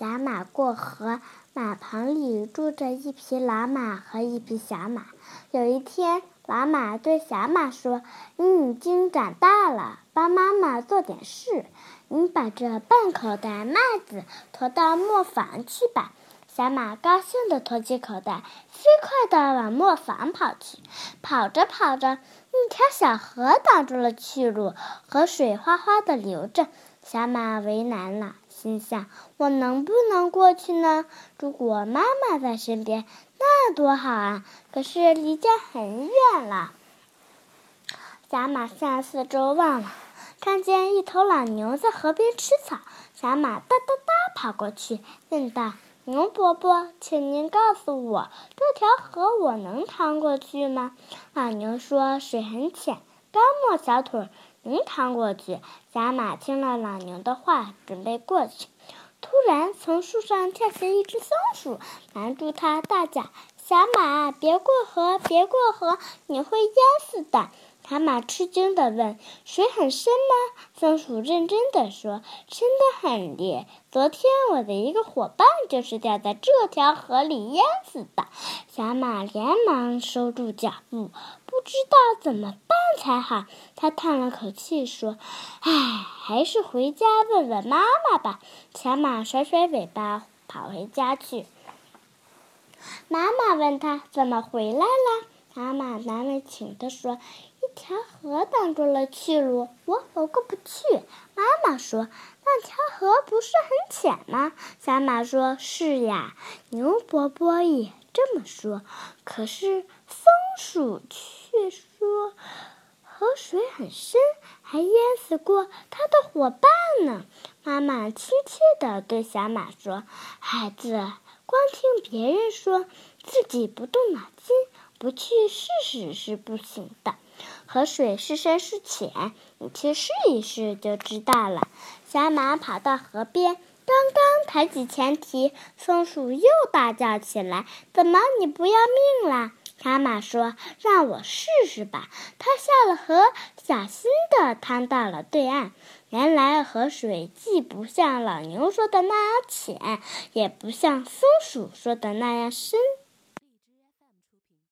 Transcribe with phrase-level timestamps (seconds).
[0.00, 1.20] 小马过河，
[1.52, 5.04] 马棚里住着一匹老马和一匹小马。
[5.50, 8.00] 有一天，老马对小马说
[8.36, 11.66] ：“你已经长大了，帮妈妈做点事。
[12.08, 13.74] 你把这半口袋麦
[14.06, 14.24] 子
[14.54, 16.12] 驮到磨坊去吧。”
[16.48, 20.78] 小马高兴地驮起口袋，飞快地往磨坊跑去。
[21.20, 24.72] 跑着跑着，一条小河挡住了去路，
[25.06, 26.68] 河水哗哗地流着。
[27.02, 28.34] 小马为难了。
[28.48, 29.06] 心想：
[29.38, 31.06] 我能不能过去呢？
[31.38, 33.06] 如果妈妈在身边，
[33.38, 34.44] 那多好啊！
[34.70, 36.72] 可是离家很远了。
[38.30, 39.90] 小马向四周望了，
[40.40, 42.76] 看见一头老牛在河边吃草。
[43.14, 45.72] 小马哒哒哒跑过去，问道
[46.04, 50.94] ：“牛伯伯，请您告诉我，这条河我能趟过去吗？”
[51.32, 52.98] 老牛说：“水很浅，
[53.32, 54.28] 刚没小腿。”
[54.62, 55.60] 能趟过去。
[55.92, 58.66] 小马听了老牛的话，准备过去。
[59.20, 61.78] 突然，从树上跳下一只松鼠，
[62.14, 63.22] 拦住它，大叫
[63.62, 66.74] ：“小马，别过河，别过河，你会淹
[67.06, 67.50] 死的！”
[67.88, 73.66] 小马吃惊地问：“水很深吗？”松鼠认真地说：“深得很哩。
[73.90, 78.26] 昨天我的一个伙伴就是掉在这条河里淹死的。”
[78.68, 81.10] 小马连忙收住脚步，
[81.46, 82.54] 不知道怎么
[82.98, 83.44] 才好。
[83.76, 85.18] 他叹了口气说
[85.60, 88.40] ：“唉，还是回家问问妈妈吧。”
[88.74, 91.46] 小马甩甩尾巴跑回家去。
[93.08, 97.18] 妈妈问他怎么回来了，小马难为情地说。
[97.62, 101.02] 一条河挡住了去路，我我过不去。
[101.34, 102.08] 妈妈说
[102.42, 106.34] ：“那条河不是很浅吗？”小马说：“是呀。”
[106.70, 108.80] 牛伯伯也这么说。
[109.24, 110.24] 可是松
[110.56, 111.29] 鼠却说：“河
[113.50, 114.20] 水很深，
[114.62, 116.70] 还淹死过他的伙伴
[117.04, 117.24] 呢。”
[117.64, 120.04] 妈妈亲切地对小马说
[120.38, 120.92] ：“孩子，
[121.46, 122.84] 光听别人说，
[123.24, 124.54] 自己不动脑筋，
[125.00, 127.16] 不去试试是不行的。”
[127.66, 131.66] 河水是深是浅，你去试一试就知道了。
[132.06, 138.72] 小马跑到河边，刚刚抬起前蹄，松鼠又大叫起来：“怎么，你不要
[139.22, 139.50] 命了？”
[139.82, 142.08] 蛤蟆说：“让我试试吧。”
[142.38, 143.32] 它下了河，
[143.62, 145.72] 小心地趟到了对岸。
[146.10, 150.00] 原来河水既不像老牛说的那样浅，
[150.32, 152.78] 也不像松鼠说的那样深。